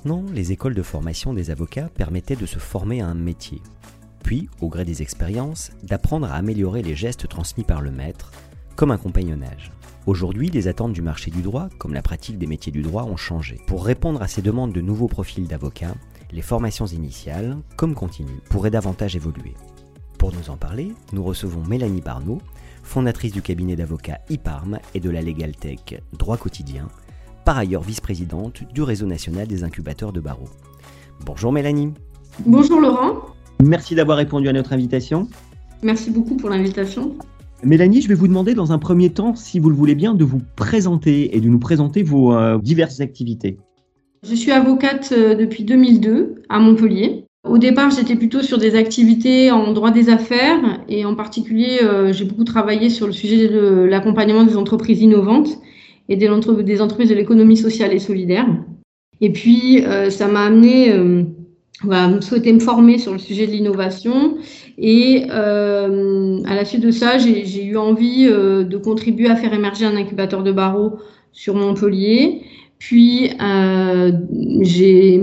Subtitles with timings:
[0.00, 3.60] Maintenant, les écoles de formation des avocats permettaient de se former à un métier,
[4.24, 8.32] puis, au gré des expériences, d'apprendre à améliorer les gestes transmis par le maître,
[8.76, 9.72] comme un compagnonnage.
[10.06, 13.18] Aujourd'hui, les attentes du marché du droit, comme la pratique des métiers du droit, ont
[13.18, 13.60] changé.
[13.66, 15.94] Pour répondre à ces demandes de nouveaux profils d'avocats,
[16.32, 19.52] les formations initiales, comme continues, pourraient davantage évoluer.
[20.16, 22.40] Pour nous en parler, nous recevons Mélanie Barneau,
[22.82, 26.88] fondatrice du cabinet d'avocats IPARM et de la Legal Tech Droit Quotidien,
[27.44, 30.48] par ailleurs vice-présidente du réseau national des incubateurs de barreaux.
[31.24, 31.92] Bonjour Mélanie.
[32.46, 33.16] Bonjour Laurent.
[33.62, 35.28] Merci d'avoir répondu à notre invitation.
[35.82, 37.14] Merci beaucoup pour l'invitation.
[37.62, 40.24] Mélanie, je vais vous demander dans un premier temps, si vous le voulez bien, de
[40.24, 43.58] vous présenter et de nous présenter vos euh, diverses activités.
[44.26, 47.26] Je suis avocate euh, depuis 2002 à Montpellier.
[47.48, 52.12] Au départ, j'étais plutôt sur des activités en droit des affaires et en particulier, euh,
[52.12, 55.58] j'ai beaucoup travaillé sur le sujet de l'accompagnement des entreprises innovantes
[56.10, 58.46] et des, entreprises de l'économie sociale et solidaire.
[59.22, 60.92] Et puis, ça m'a amené
[61.82, 64.36] voilà, souhaiter me former sur le sujet de l'innovation.
[64.76, 69.54] Et euh, à la suite de ça, j'ai eu envie euh, de contribuer à faire
[69.54, 70.98] émerger un incubateur de barreaux
[71.32, 72.42] sur Montpellier.
[72.78, 74.12] Puis euh,
[74.62, 75.20] j'ai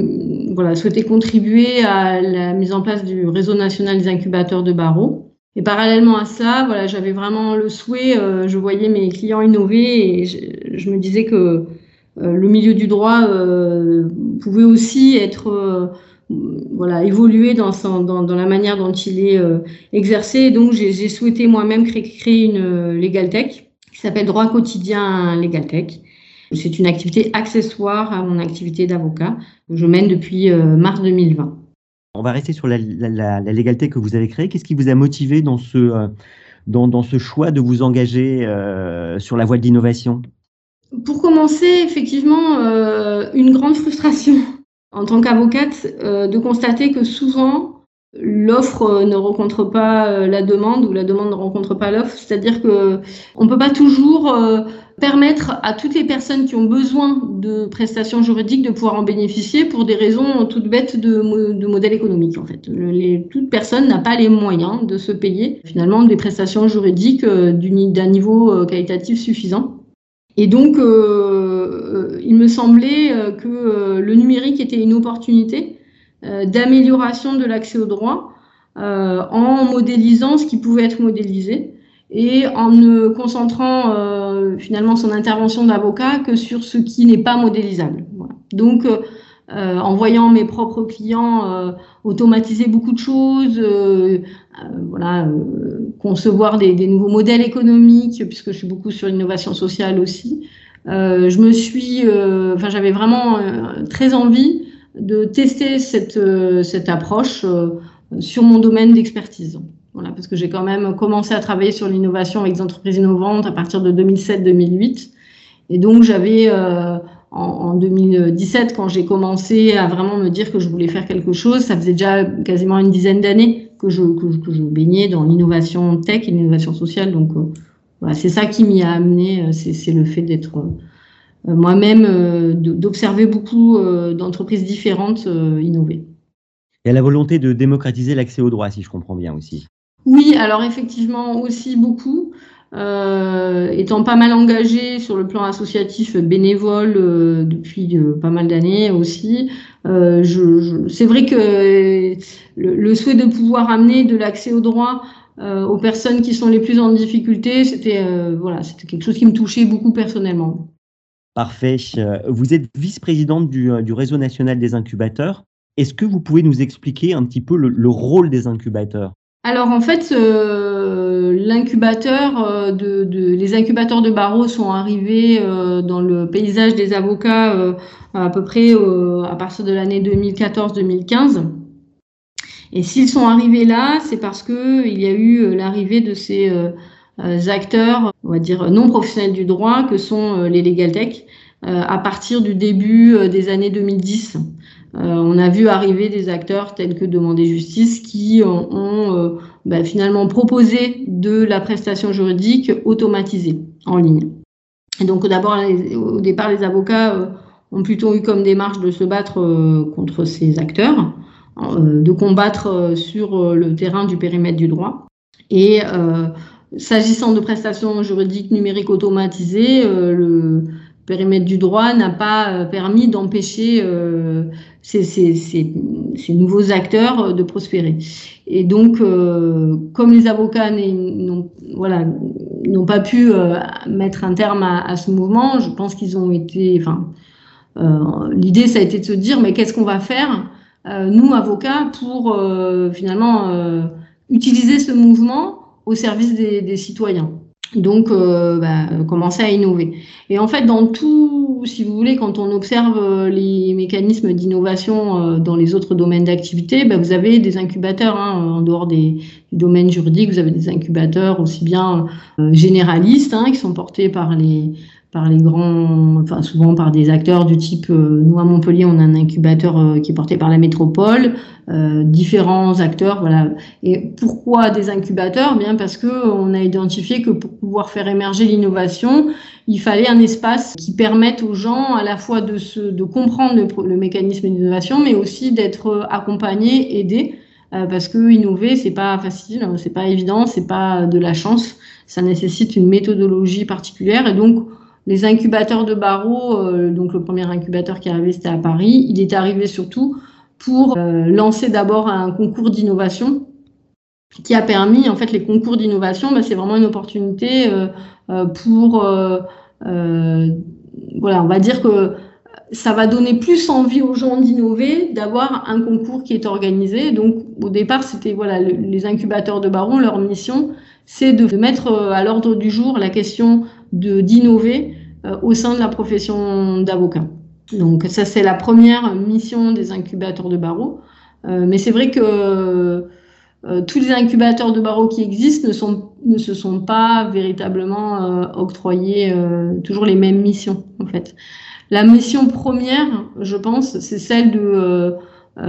[0.76, 5.27] souhaité contribuer à la mise en place du réseau national des incubateurs de barreaux.
[5.58, 10.22] Et parallèlement à ça, voilà, j'avais vraiment le souhait, euh, je voyais mes clients innover
[10.22, 10.38] et je,
[10.74, 14.08] je me disais que euh, le milieu du droit euh,
[14.40, 15.92] pouvait aussi être
[16.30, 17.72] voilà, évoluer dans,
[18.04, 19.60] dans, dans, la manière dont il est euh,
[19.94, 20.52] exercé.
[20.52, 25.68] donc, j'ai souhaité moi-même créer, créer, une euh, Legal Tech qui s'appelle Droit quotidien Legal
[25.68, 26.00] Tech.
[26.54, 29.38] C'est une activité accessoire à mon activité d'avocat
[29.70, 31.58] que je mène depuis euh, mars 2020.
[32.14, 34.50] On va rester sur la, la, Tech que vous avez créée.
[34.50, 36.10] Qu'est-ce qui vous a motivé dans ce,
[36.68, 40.22] dans, dans ce choix de vous engager euh, sur la voie de l'innovation?
[41.06, 44.36] Pour commencer, effectivement, euh, une grande frustration
[44.92, 47.77] en tant qu'avocate, euh, de constater que souvent,
[48.14, 52.18] l'offre euh, ne rencontre pas euh, la demande ou la demande ne rencontre pas l'offre.
[52.18, 53.00] C'est-à-dire que
[53.36, 54.36] on peut pas toujours
[55.00, 59.66] permettre à toutes les personnes qui ont besoin de prestations juridiques de pouvoir en bénéficier
[59.66, 61.22] pour des raisons toutes bêtes de,
[61.54, 62.38] de modèle économique.
[62.38, 62.70] En fait,
[63.30, 68.66] toute personne n'a pas les moyens de se payer finalement des prestations juridiques d'un niveau
[68.66, 69.78] qualitatif suffisant.
[70.38, 75.80] Et donc, euh, il me semblait euh, que euh, le numérique était une opportunité
[76.24, 78.34] d'amélioration de l'accès au droit
[78.76, 81.74] en modélisant ce qui pouvait être modélisé
[82.10, 83.94] et en ne concentrant
[84.58, 88.06] finalement son intervention d'avocat que sur ce qui n'est pas modélisable.
[88.52, 88.86] Donc,
[89.50, 91.72] euh, en voyant mes propres clients euh,
[92.04, 94.18] automatiser beaucoup de choses, euh,
[94.90, 95.26] voilà,
[96.00, 100.50] concevoir des, des, nouveaux modèles économiques, puisque je suis beaucoup sur l'innovation sociale aussi.
[100.86, 102.04] je me suis,
[102.56, 103.40] enfin, j'avais vraiment
[103.90, 104.67] très envie
[105.00, 106.20] de tester cette,
[106.64, 107.46] cette approche
[108.20, 109.60] sur mon domaine d'expertise.
[109.94, 113.46] Voilà, parce que j'ai quand même commencé à travailler sur l'innovation avec des entreprises innovantes
[113.46, 115.10] à partir de 2007-2008.
[115.70, 116.50] Et donc, j'avais
[117.32, 121.62] en, 2017, quand j'ai commencé à vraiment me dire que je voulais faire quelque chose,
[121.62, 126.32] ça faisait déjà quasiment une dizaine d'années que je, que, baignais dans l'innovation tech et
[126.32, 127.12] l'innovation sociale.
[127.12, 127.52] Donc, euh,
[128.00, 130.70] voilà, c'est ça qui m'y a amené, euh, c'est le fait d'être euh,
[131.46, 133.78] moi-même, d'observer beaucoup
[134.14, 136.04] d'entreprises différentes innover.
[136.86, 139.68] Il y a la volonté de démocratiser l'accès au droit, si je comprends bien aussi.
[140.06, 142.32] Oui, alors effectivement aussi beaucoup.
[142.74, 148.48] Euh, étant pas mal engagée sur le plan associatif bénévole euh, depuis euh, pas mal
[148.50, 149.50] d'années aussi,
[149.86, 152.14] je, je, c'est vrai que
[152.58, 155.04] le, le, souhait de pouvoir amener de l'accès au droit
[155.40, 158.04] aux personnes qui sont les plus en difficulté, c'était
[158.38, 160.68] voilà, c'était quelque chose qui me touchait beaucoup personnellement.
[161.38, 161.78] Parfait.
[162.28, 165.44] Vous êtes vice-présidente du, du, réseau national des incubateurs.
[165.78, 169.14] Est-ce que vous pouvez nous expliquer un petit peu le, le rôle des incubateurs?
[169.44, 171.52] Alors en fait, euh, les
[173.54, 177.74] incubateurs de barreaux sont arrivés euh, dans le paysage des avocats euh,
[178.16, 181.44] à peu près à partir de l'année 2014-2015.
[182.74, 186.52] Et s'ils sont arrivés là, c'est parce que il y a eu l'arrivée de ces
[187.18, 191.24] acteurs, on va dire non professionnels du droit, que sont les legal tech,
[191.64, 194.38] à partir du début des années 2010.
[194.94, 201.04] on a vu arriver des acteurs tels que Demander Justice qui ont, bah, finalement proposé
[201.08, 204.30] de la prestation juridique automatisée en ligne.
[205.00, 205.58] Et donc d'abord,
[205.96, 207.32] au départ, les avocats
[207.72, 211.14] ont plutôt eu comme démarche de se battre contre ces acteurs,
[211.60, 215.08] de combattre sur le terrain du périmètre du droit.
[215.50, 215.82] Et
[216.76, 220.66] S'agissant de prestations juridiques numériques automatisées, euh, le
[221.06, 224.44] périmètre du droit n'a pas euh, permis d'empêcher euh,
[224.82, 225.74] ces,
[226.28, 227.98] nouveaux acteurs de prospérer.
[228.48, 231.50] Et donc, comme les avocats n'ont
[232.86, 233.32] pas pu
[233.88, 236.82] mettre un terme à, à, ce mouvement, je pense qu'ils ont été.
[236.82, 237.08] Enfin,
[238.32, 240.50] l'idée, ça a été de se dire, mais qu'est-ce qu'on va faire,
[240.86, 242.40] nous, avocats, pour
[242.94, 243.52] finalement
[244.30, 247.32] utiliser ce mouvement au service des, citoyens.
[247.76, 249.94] Donc, euh, bah, commencer à innover.
[250.30, 255.18] Et en fait, dans tout, si vous voulez, quand on observe euh, les mécanismes d'innovation
[255.18, 259.18] euh, dans les autres domaines d'activité, bah, vous avez des incubateurs hein, en dehors des,
[259.54, 260.30] domaines juridiques.
[260.30, 262.06] Vous avez des incubateurs aussi bien
[262.52, 264.74] généralistes hein, qui sont portés par les
[265.12, 269.00] par les grands, enfin souvent par des acteurs du type, euh, nous à Montpellier, on
[269.00, 271.36] a un incubateur euh, qui est porté par la métropole,
[271.70, 273.48] euh, différents acteurs, voilà.
[273.84, 275.58] Et pourquoi des incubateurs?
[275.58, 279.28] Bien parce que on a identifié que pour pouvoir faire émerger l'innovation,
[279.68, 283.56] il fallait un espace qui permette aux gens à la fois de se, de comprendre
[283.56, 287.36] le, le mécanisme d'innovation, mais aussi d'être accompagnés, aidés.
[287.72, 291.78] parce que innover c'est pas facile, c'est pas évident, c'est pas de la chance,
[292.08, 294.68] ça nécessite une méthodologie particulière et donc
[295.08, 299.08] les incubateurs de barreaux, euh, donc le premier incubateur qui est arrivé, c'était à Paris.
[299.10, 300.18] Il est arrivé surtout
[300.60, 303.48] pour euh, lancer d'abord un concours d'innovation
[304.44, 309.08] qui a permis, en fait, les concours d'innovation, bah, c'est vraiment une opportunité euh, pour,
[311.22, 312.16] voilà, on va dire que
[312.74, 317.12] ça va donner plus envie aux gens d'innover, d'avoir un concours qui est organisé.
[317.12, 320.72] Donc, au départ, c'était voilà, les incubateurs de barreaux, leur mission,
[321.06, 323.64] c'est de mettre à l'ordre du jour la question
[323.94, 324.97] d'innover
[325.42, 327.24] au sein de la profession d'avocat.
[327.74, 331.02] Donc ça, c'est la première mission des incubateurs de barreau.
[331.46, 336.54] Euh, mais c'est vrai que euh, tous les incubateurs de barreau qui existent ne se
[336.54, 339.34] sont pas véritablement octroyés
[339.84, 341.36] toujours les mêmes missions, en fait.
[341.90, 345.16] La mission première, je pense, c'est celle de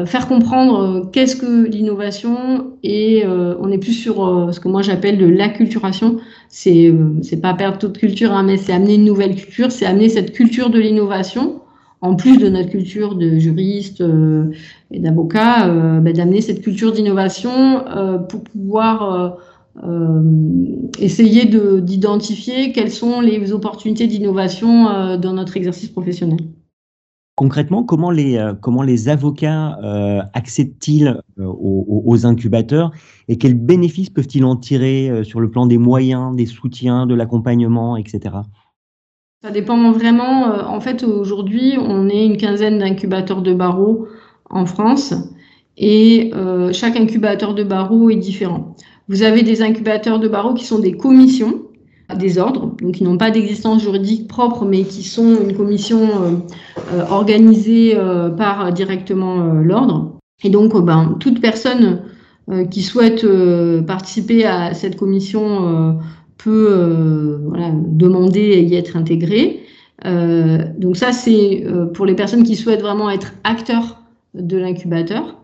[0.04, 5.26] faire comprendre qu'est-ce que l'innovation et on est plus sur ce que moi j'appelle de
[5.26, 6.18] l'acculturation,
[6.48, 9.86] c'est euh, c'est pas perdre toute culture, hein, mais c'est amener une nouvelle culture, c'est
[9.86, 11.60] amener cette culture de l'innovation,
[12.00, 14.50] en plus de notre culture de juriste euh,
[14.90, 17.84] et d'avocat, euh, bah, d'amener cette culture d'innovation
[18.28, 19.38] pour pouvoir
[20.98, 26.38] essayer d'identifier quelles sont les opportunités d'innovation dans notre exercice professionnel.
[27.38, 32.90] Concrètement, comment les, euh, comment les avocats euh, accèdent-ils euh, aux, incubateurs
[33.28, 37.96] et quels bénéfices peuvent-ils en tirer sur le plan des moyens, des soutiens, de l'accompagnement,
[37.96, 38.34] etc.
[39.44, 40.46] Ça dépend vraiment.
[40.46, 44.08] en fait, aujourd'hui, on est une quinzaine d'incubateurs de barreaux
[44.50, 45.14] en France
[45.76, 46.32] et
[46.72, 48.74] chaque incubateur de barreaux est différent.
[49.08, 51.67] Vous avez des incubateurs de barreaux qui sont des commissions
[52.14, 56.30] des ordres, donc qui n'ont pas d'existence juridique propre, mais qui sont une commission euh,
[56.94, 60.18] euh, organisée euh, par directement l'ordre.
[60.42, 62.02] Et donc, ben, toute personne
[62.70, 63.26] qui souhaite
[63.86, 65.98] participer à cette commission
[66.38, 69.64] peut voilà, demander à y être intégrée.
[70.04, 74.00] donc ça, c'est pour les personnes qui souhaitent vraiment être acteurs
[74.32, 75.42] de l'incubateur.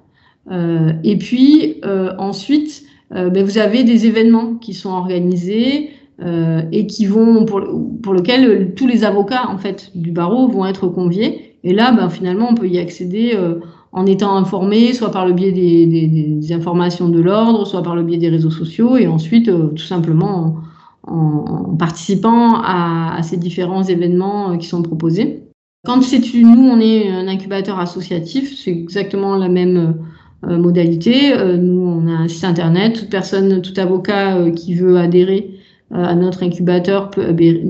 [0.50, 1.80] et puis
[2.18, 5.90] ensuite, ben, vous avez des événements qui sont organisés,
[6.22, 7.60] euh, et qui vont pour,
[8.00, 11.56] pour lequel euh, tous les avocats en fait du barreau vont être conviés.
[11.64, 13.56] Et là, ben, finalement, on peut y accéder euh,
[13.90, 17.96] en étant informé, soit par le biais des, des, des informations de l'ordre, soit par
[17.96, 20.56] le biais des réseaux sociaux, et ensuite tout simplement
[21.02, 25.42] en, en, participant à, à, ces différents événements qui sont proposés.
[25.84, 29.96] Quand c'est nous, on est un incubateur associatif, c'est exactement la même
[30.42, 31.34] modalité.
[31.58, 33.00] nous, on a un site internet.
[33.00, 35.53] Toute personne, tout avocat qui veut adhérer euh,
[35.92, 37.24] à notre incubateur peut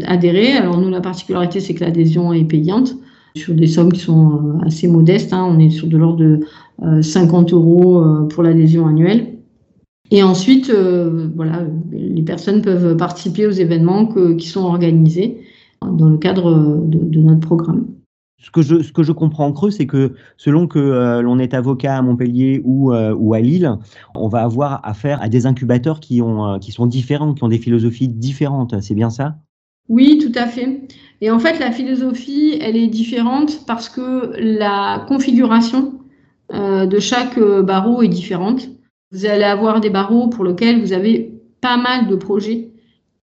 [0.07, 0.53] adhérer.
[0.53, 2.95] Alors nous, la particularité, c'est que l'adhésion est payante
[3.37, 5.33] sur des sommes qui sont euh, assez modestes.
[5.33, 5.47] Hein.
[5.49, 9.33] On est sur de l'ordre de 50 euh, euros pour l'adhésion annuelle.
[10.11, 10.71] Et ensuite,
[11.35, 14.07] voilà, les personnes peuvent participer aux événements
[14.37, 15.41] qui sont organisés
[15.81, 17.87] dans le cadre de notre programme
[18.39, 21.39] ce que je, ce que je comprends en creux, c'est que selon que euh, l'on
[21.39, 23.73] est avocat à Montpellier ou, euh, ou à Lille,
[24.15, 27.49] on va avoir affaire à des incubateurs qui, ont, euh, qui sont différents, qui ont
[27.49, 28.81] des philosophies différentes.
[28.81, 29.37] C'est bien ça?
[29.89, 30.83] Oui, tout à fait.
[31.21, 35.93] Et en fait, la philosophie, elle est différente parce que la configuration
[36.53, 38.69] de chaque barreau est différente.
[39.13, 42.71] Vous allez avoir des barreaux pour lesquels vous avez pas mal de projets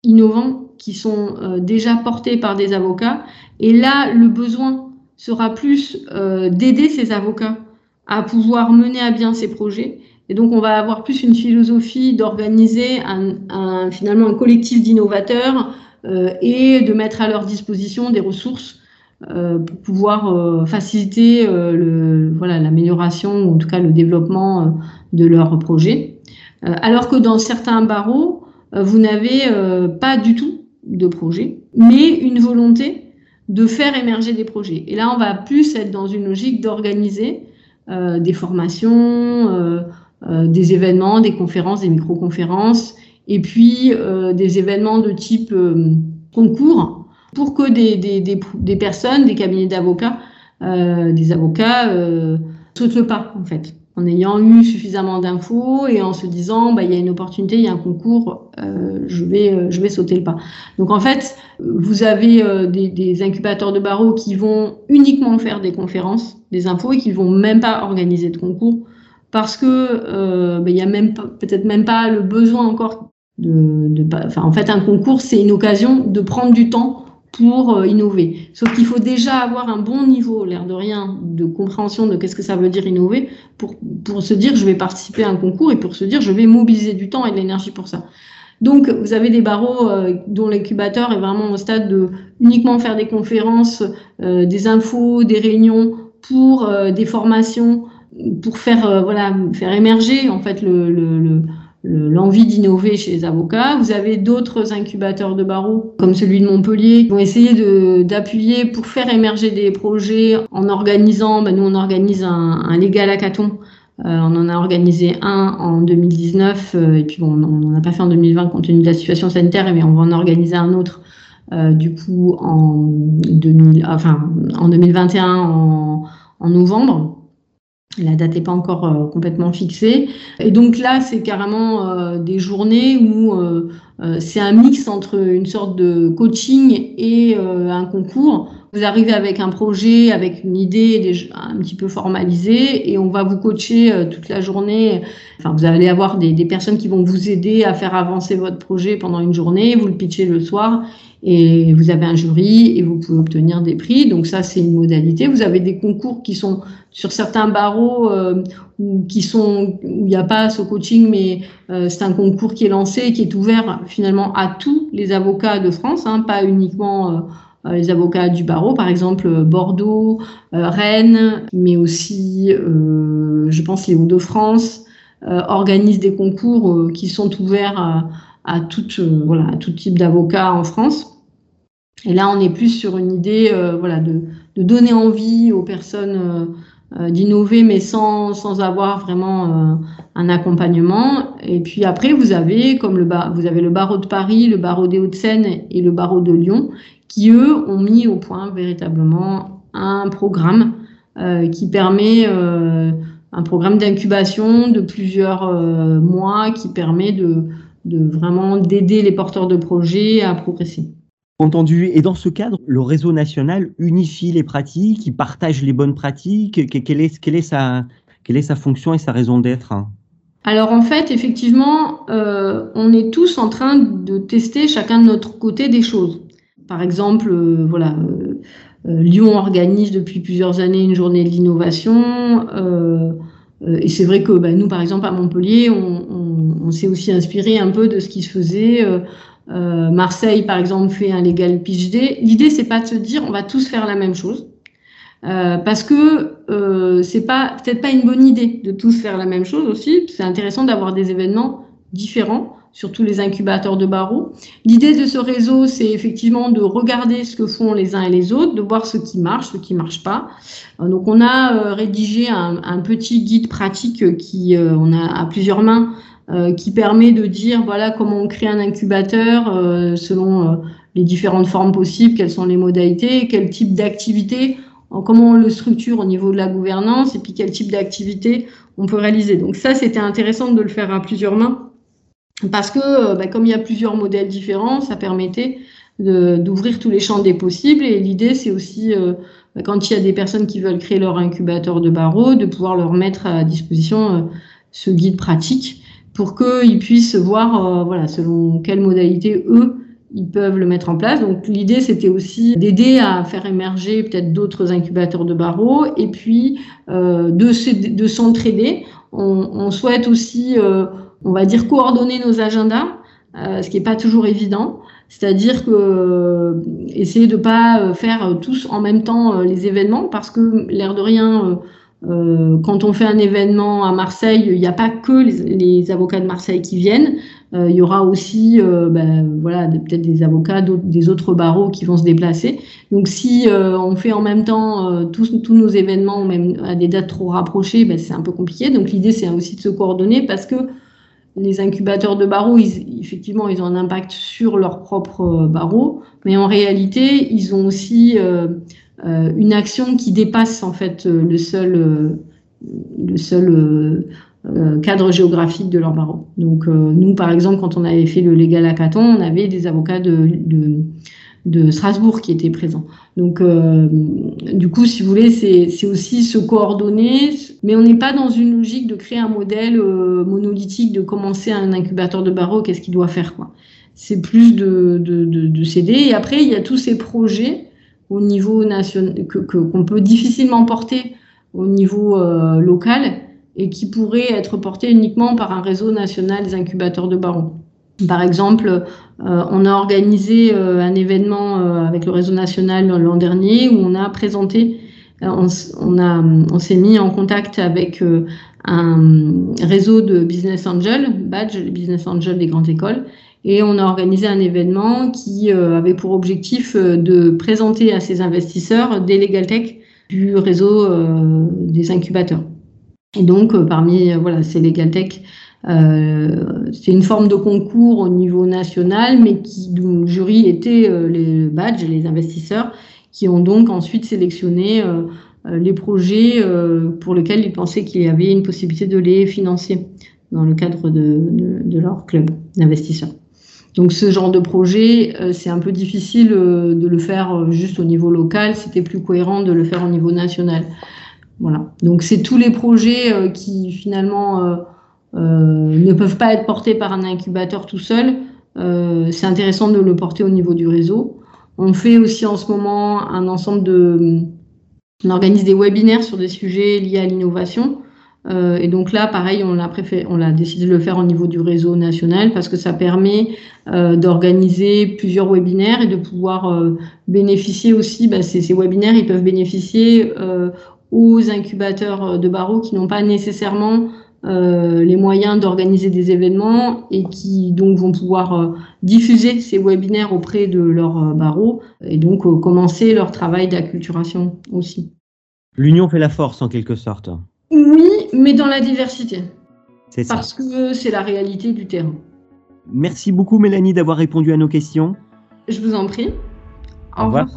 [0.04, 3.24] innovants qui sont déjà portés par des avocats.
[3.60, 4.85] Et là, le besoin
[5.18, 6.06] sera plus
[6.52, 7.58] d'aider ces avocats
[8.08, 10.00] à pouvoir mener à bien ces projets.
[10.28, 13.00] Et donc, on va avoir plus une philosophie d'organiser
[13.92, 15.74] finalement un collectif d'innovateurs
[16.42, 18.80] et de mettre à leur disposition des ressources
[19.30, 24.78] euh, pour pouvoir euh, faciliter euh, l'amélioration ou en tout cas le développement
[25.14, 26.20] de leur projet.
[26.62, 28.44] alors que dans certains barreaux,
[28.74, 29.40] vous n'avez
[30.02, 33.05] pas du tout de projet, mais une volonté
[33.50, 34.84] de faire émerger des projets.
[34.88, 37.44] Et là, on va plus être dans une logique d'organiser
[37.88, 39.86] des formations,
[40.28, 42.96] des événements, des conférences, des micro-conférences,
[43.28, 43.94] et puis
[44.34, 45.54] des événements de type
[46.34, 50.18] concours pour que des, des, personnes, des cabinets d'avocats,
[50.64, 52.38] euh, des avocats euh,
[52.76, 56.84] sautent le pas, en fait, en ayant eu suffisamment d'infos et en se disant, bah,
[56.84, 59.80] il y a une opportunité, il y a un concours, euh, je, vais, euh, je
[59.80, 60.36] vais sauter le pas.
[60.78, 65.72] Donc, en fait, vous avez euh, des, incubateurs de barreaux qui vont uniquement faire des
[65.72, 68.80] conférences, des infos et qui vont même pas organiser de concours
[69.32, 74.16] parce que bah, il y a même peut-être même pas le besoin encore de, de
[74.26, 77.05] enfin, en fait, un concours, c'est une occasion de prendre du temps
[77.36, 78.50] pour euh, innover.
[78.54, 82.36] Sauf qu'il faut déjà avoir un bon niveau, l'air de rien, de compréhension de qu'est-ce
[82.36, 83.76] que ça veut dire innover pour,
[84.06, 86.46] pour se dire je vais participer à un concours et pour se dire je vais
[86.46, 88.06] mobiliser du temps et de l'énergie pour ça.
[88.62, 92.08] Donc, vous avez des barreaux euh, dont l'incubateur est vraiment au stade de
[92.40, 93.84] uniquement faire des conférences,
[94.22, 97.84] euh, des infos, des réunions pour des formations,
[98.42, 101.42] pour faire voilà faire émerger en fait le, le, le
[101.88, 103.78] l'envie d'innover chez les avocats.
[103.78, 108.86] Vous avez d'autres incubateurs de barreaux, comme celui de Montpellier, qui vont essayer d'appuyer pour
[108.86, 113.60] faire émerger des projets en organisant, ben nous on organise un, un légal hackathon.
[114.04, 117.82] Euh, on en a organisé un en 2019, euh, et puis bon, on n'en a
[117.82, 120.58] pas fait en 2020 compte tenu de la situation sanitaire, mais on va en organiser
[120.58, 121.02] un autre
[121.54, 126.04] euh, du coup en, 2000, enfin, en 2021 en,
[126.42, 127.25] en novembre.
[127.98, 130.10] La date n'est pas encore euh, complètement fixée.
[130.40, 133.70] Et donc là, c'est carrément euh, des journées où euh,
[134.20, 138.52] c'est un mix entre une sorte de coaching et un concours.
[138.74, 143.24] Vous arrivez avec un projet, avec une idée un petit peu formalisée et on va
[143.24, 145.02] vous coacher toute la journée.
[145.40, 148.58] Enfin, vous allez avoir des, des personnes qui vont vous aider à faire avancer votre
[148.58, 149.78] projet pendant une journée.
[149.78, 150.84] Vous le pitchez le soir
[151.28, 154.08] et vous avez un jury et vous pouvez obtenir des prix.
[154.08, 155.28] Donc ça, c'est une modalité.
[155.28, 158.44] Vous avez des concours qui sont sur certains barreaux euh,
[158.78, 161.42] où, qui sont où il n'y a pas ce coaching, mais
[161.72, 165.12] euh, c'est un concours qui est lancé et qui est ouvert finalement à tous les
[165.12, 167.12] avocats de France, hein, pas uniquement
[167.66, 170.20] euh, les avocats du barreau, par exemple Bordeaux,
[170.52, 174.86] Rennes, mais aussi, je pense, les Hauts-de-France
[175.26, 178.08] organisent des concours qui sont ouverts à,
[178.44, 178.62] à
[179.26, 181.15] voilà, à tout type d'avocats en France.
[182.04, 184.22] Et là, on est plus sur une idée euh, voilà, de,
[184.56, 186.46] de, donner envie aux personnes euh,
[187.00, 189.80] euh, d'innover, mais sans, sans, avoir vraiment
[190.14, 191.38] un accompagnement.
[191.42, 194.88] Et puis après, vous avez, comme le, vous avez le barreau de Paris, le barreau
[194.88, 196.70] des Hauts-de-Seine et le barreau de Lyon,
[197.08, 200.74] qui, eux, ont mis au point véritablement un programme
[201.52, 205.52] qui permet, un programme d'incubation de plusieurs
[206.02, 207.46] mois qui permet de,
[207.86, 210.95] de vraiment d'aider les porteurs de projets à progresser.
[211.38, 211.90] Entendu.
[211.94, 216.72] Et dans ce cadre, le réseau national unifie les pratiques, il partage les bonnes pratiques.
[216.86, 219.74] Quelle est, sa, fonction et sa raison d'être
[220.48, 225.40] alors en fait, effectivement, euh, on est tous en train de tester chacun de notre
[225.40, 226.22] côté des choses.
[226.68, 232.46] Par exemple, euh, voilà, euh, Lyon organise depuis plusieurs années une journée de l'innovation.
[233.66, 237.12] et c'est vrai que bah, nous, par exemple, à Montpellier, on, on, on s'est aussi
[237.12, 238.86] inspiré un peu de ce qui se faisait
[239.50, 242.20] euh, Marseille, par exemple, fait un légal day.
[242.22, 244.48] L'idée, c'est pas de se dire on va tous faire la même chose,
[245.24, 249.26] euh, parce que euh, c'est pas peut-être pas une bonne idée de tous faire la
[249.26, 250.08] même chose aussi.
[250.08, 254.34] C'est intéressant d'avoir des événements différents, surtout les incubateurs de barreaux.
[254.66, 258.34] L'idée de ce réseau, c'est effectivement de regarder ce que font les uns et les
[258.34, 260.28] autres, de voir ce qui marche, ce qui marche pas.
[260.82, 265.22] Euh, donc, on a euh, rédigé un, un, petit guide pratique qui, euh, on a
[265.22, 265.94] à plusieurs mains
[266.32, 270.56] euh, qui permet de dire voilà comment on crée un incubateur euh, selon euh,
[270.96, 274.58] les différentes formes possibles, quelles sont les modalités, quel type d'activité,
[274.90, 278.48] comment on le structure au niveau de la gouvernance et puis quel type d'activité
[278.80, 279.36] on peut réaliser.
[279.38, 281.70] Donc ça, c'était intéressant de le faire à plusieurs mains
[282.52, 285.60] parce que bah, comme il y a plusieurs modèles différents, ça permettait
[286.00, 287.84] d'ouvrir tous les champs des possibles.
[287.84, 288.96] Et l'idée, c'est aussi,
[289.56, 292.48] bah, quand il y a des personnes qui veulent créer leur incubateur de barreaux, de
[292.48, 294.28] pouvoir leur mettre à disposition
[294.72, 295.84] ce guide pratique
[296.16, 301.20] pour qu'ils puissent voir, voilà, selon quelle modalité eux ils peuvent le mettre en place.
[301.20, 306.60] Donc l'idée, c'était aussi d'aider à faire émerger peut-être d'autres incubateurs de barreaux et puis
[306.90, 308.86] euh, de, de s'entraider.
[309.12, 310.88] On, souhaite aussi, euh,
[311.24, 312.86] on va dire, coordonner nos agendas,
[313.38, 314.80] euh, ce qui n'est pas toujours évident.
[315.08, 320.68] C'est-à-dire que euh, essayer de pas faire tous en même temps les événements parce que
[320.70, 321.60] l'air de rien
[322.04, 326.20] euh, quand on fait un événement à Marseille, il n'y a pas que les, avocats
[326.20, 327.16] de Marseille qui viennent.
[327.54, 331.86] Euh, il y aura aussi, euh, ben, voilà, peut-être des avocats des autres barreaux qui
[331.86, 332.60] vont se déplacer.
[332.92, 337.30] Donc, si on fait en même temps tous, nos événements, même à des dates trop
[337.30, 338.70] rapprochées, ben, c'est un peu compliqué.
[338.70, 340.56] Donc, l'idée, c'est aussi de se coordonner parce que
[341.38, 346.48] les incubateurs de barreaux, effectivement, ils ont un impact sur leur propre barreau, mais en
[346.48, 348.18] réalité, ils ont aussi
[349.04, 352.10] une action qui dépasse en fait euh, le seul, euh,
[353.06, 354.06] le seul
[354.84, 356.28] cadre géographique de leur barreau.
[356.38, 360.00] Donc nous, par exemple, quand on avait fait le légal hackathon, on avait des avocats
[360.00, 360.30] de,
[361.46, 362.86] de, Strasbourg qui étaient présents.
[363.18, 363.42] Donc
[364.54, 367.32] du coup, si vous voulez, c'est aussi se coordonner,
[367.64, 371.74] mais on n'est pas dans une logique de créer un modèle monolithique, de commencer un
[371.74, 373.52] incubateur de barreau, qu'est-ce qu'il doit faire quoi.
[373.96, 376.06] C'est plus de, de, de s'aider.
[376.10, 377.66] Et après, il y a tous ces projets
[378.10, 381.16] au niveau national, que, qu'on peut difficilement porter
[381.54, 383.14] au niveau euh, local
[383.56, 387.54] et qui pourrait être porté uniquement par un réseau national des incubateurs de barreaux.
[388.08, 393.70] Par exemple, euh, on a organisé euh, un événement avec le réseau national l'an dernier
[393.70, 394.82] où on a présenté,
[395.22, 395.48] on,
[395.80, 398.04] on, on s'est mis en contact avec
[398.66, 403.06] un réseau de business angels, badge, les business angels des grandes écoles,
[403.46, 408.00] et on a organisé un événement qui euh, avait pour objectif euh, de présenter à
[408.00, 409.76] ces investisseurs des legal tech
[410.10, 412.44] du réseau euh, des incubateurs.
[413.18, 415.22] Et donc, parmi voilà, ces legal tech,
[415.64, 421.48] c'est une forme de concours au niveau national, mais qui, dont le jury était les
[421.48, 422.74] badges, les investisseurs,
[423.14, 424.84] qui ont donc ensuite sélectionné
[425.50, 426.44] les projets
[427.00, 429.88] pour lesquels ils pensaient qu'il y avait une possibilité de les financer
[430.34, 431.22] dans le cadre de,
[431.64, 433.14] de leur club d'investisseurs.
[433.76, 437.52] Donc ce genre de projet, euh, c'est un peu difficile euh, de le faire euh,
[437.52, 438.56] juste au niveau local.
[438.56, 440.64] C'était plus cohérent de le faire au niveau national.
[441.40, 441.74] Voilà.
[441.84, 444.58] Donc c'est tous les projets qui finalement
[445.12, 448.16] ne peuvent pas être portés par un incubateur tout seul.
[448.56, 451.20] c'est intéressant de le porter au niveau du réseau.
[451.58, 454.22] On fait aussi en ce moment un ensemble de,
[455.04, 457.80] on organise des webinaires sur des sujets liés à l'innovation.
[458.28, 459.70] Euh, et donc là, pareil, on a,
[460.10, 463.30] on décidé de le faire au niveau du réseau national parce que ça permet
[463.68, 469.06] euh, d'organiser plusieurs webinaires et de pouvoir euh, bénéficier aussi, bah, ces, ces, webinaires, ils
[469.06, 470.12] peuvent bénéficier
[470.92, 473.90] aux incubateurs de barreaux qui n'ont pas nécessairement
[474.24, 480.60] les moyens d'organiser des événements et qui donc vont pouvoir diffuser ces webinaires auprès de
[480.60, 484.94] leurs barreaux et donc commencer leur travail d'acculturation aussi.
[485.58, 487.10] L'union fait la force en quelque sorte.
[487.56, 489.24] Oui, mais dans la diversité.
[489.90, 491.96] C'est Parce que c'est la réalité du terrain.
[492.68, 494.96] Merci beaucoup Mélanie d'avoir répondu à nos questions.
[495.48, 496.14] Je vous en prie.
[496.98, 497.28] Au, revoir.